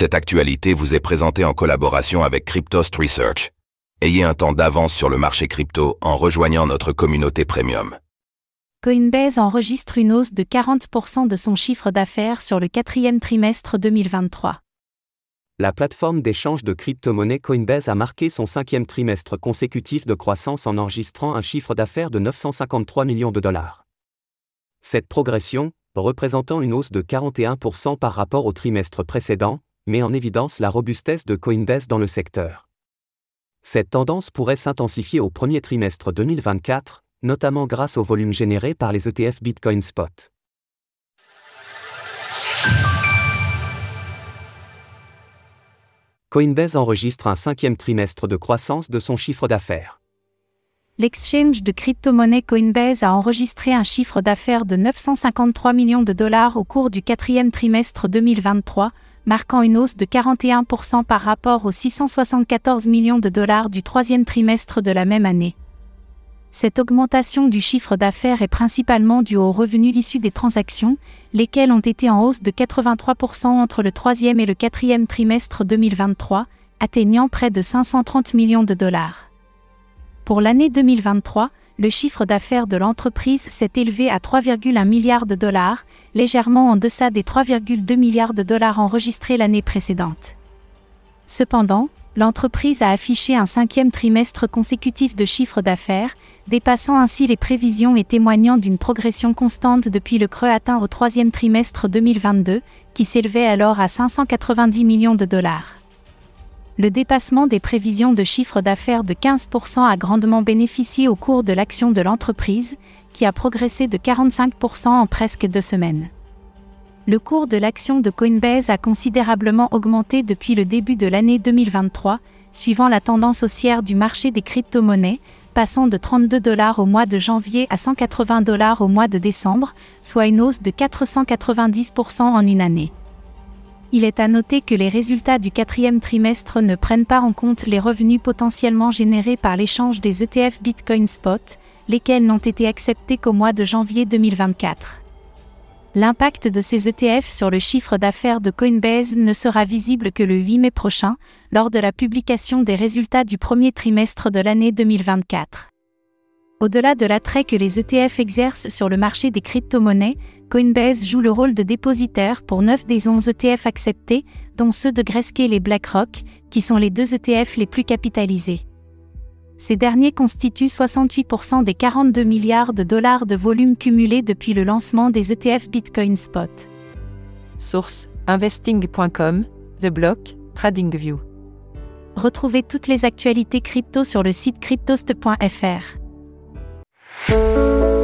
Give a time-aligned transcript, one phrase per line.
[0.00, 3.50] Cette actualité vous est présentée en collaboration avec Cryptost Research.
[4.00, 7.98] Ayez un temps d'avance sur le marché crypto en rejoignant notre communauté premium.
[8.80, 14.60] Coinbase enregistre une hausse de 40% de son chiffre d'affaires sur le quatrième trimestre 2023.
[15.58, 20.78] La plateforme d'échange de crypto-monnaies Coinbase a marqué son cinquième trimestre consécutif de croissance en
[20.78, 23.84] enregistrant un chiffre d'affaires de 953 millions de dollars.
[24.80, 29.58] Cette progression, représentant une hausse de 41% par rapport au trimestre précédent,
[29.88, 32.68] met en évidence la robustesse de Coinbase dans le secteur.
[33.62, 39.08] Cette tendance pourrait s'intensifier au premier trimestre 2024, notamment grâce au volume généré par les
[39.08, 40.30] ETF Bitcoin Spot.
[46.30, 50.02] Coinbase enregistre un cinquième trimestre de croissance de son chiffre d'affaires.
[50.98, 56.64] L'exchange de crypto-monnaie Coinbase a enregistré un chiffre d'affaires de 953 millions de dollars au
[56.64, 58.92] cours du quatrième trimestre 2023,
[59.28, 64.80] marquant une hausse de 41% par rapport aux 674 millions de dollars du troisième trimestre
[64.80, 65.54] de la même année.
[66.50, 70.96] Cette augmentation du chiffre d'affaires est principalement due aux revenus issus des transactions,
[71.34, 76.46] lesquels ont été en hausse de 83% entre le troisième et le quatrième trimestre 2023,
[76.80, 79.28] atteignant près de 530 millions de dollars.
[80.24, 85.84] Pour l'année 2023, le chiffre d'affaires de l'entreprise s'est élevé à 3,1 milliards de dollars,
[86.14, 90.34] légèrement en deçà des 3,2 milliards de dollars enregistrés l'année précédente.
[91.26, 96.14] Cependant, l'entreprise a affiché un cinquième trimestre consécutif de chiffre d'affaires,
[96.48, 101.30] dépassant ainsi les prévisions et témoignant d'une progression constante depuis le creux atteint au troisième
[101.30, 102.60] trimestre 2022,
[102.92, 105.78] qui s'élevait alors à 590 millions de dollars
[106.78, 111.52] le dépassement des prévisions de chiffre d'affaires de 15% a grandement bénéficié au cours de
[111.52, 112.76] l'action de l'entreprise,
[113.12, 116.08] qui a progressé de 45% en presque deux semaines.
[117.08, 122.20] Le cours de l'action de Coinbase a considérablement augmenté depuis le début de l'année 2023,
[122.52, 125.18] suivant la tendance haussière du marché des crypto-monnaies,
[125.54, 129.74] passant de 32 dollars au mois de janvier à 180 dollars au mois de décembre,
[130.00, 132.92] soit une hausse de 490% en une année.
[133.90, 137.66] Il est à noter que les résultats du quatrième trimestre ne prennent pas en compte
[137.66, 143.32] les revenus potentiellement générés par l'échange des ETF Bitcoin Spot, lesquels n'ont été acceptés qu'au
[143.32, 145.00] mois de janvier 2024.
[145.94, 150.36] L'impact de ces ETF sur le chiffre d'affaires de Coinbase ne sera visible que le
[150.36, 151.16] 8 mai prochain,
[151.50, 155.70] lors de la publication des résultats du premier trimestre de l'année 2024.
[156.60, 160.16] Au-delà de l'attrait que les ETF exercent sur le marché des crypto-monnaies,
[160.50, 164.24] Coinbase joue le rôle de dépositaire pour 9 des 11 ETF acceptés,
[164.56, 168.62] dont ceux de Grayscale et BlackRock, qui sont les deux ETF les plus capitalisés.
[169.56, 175.10] Ces derniers constituent 68% des 42 milliards de dollars de volume cumulé depuis le lancement
[175.10, 176.50] des ETF Bitcoin Spot.
[177.58, 179.44] Source investing.com,
[179.80, 180.18] The Block,
[180.54, 181.20] TradingView.
[182.16, 185.97] Retrouvez toutes les actualités crypto sur le site cryptost.fr.
[187.28, 187.97] Música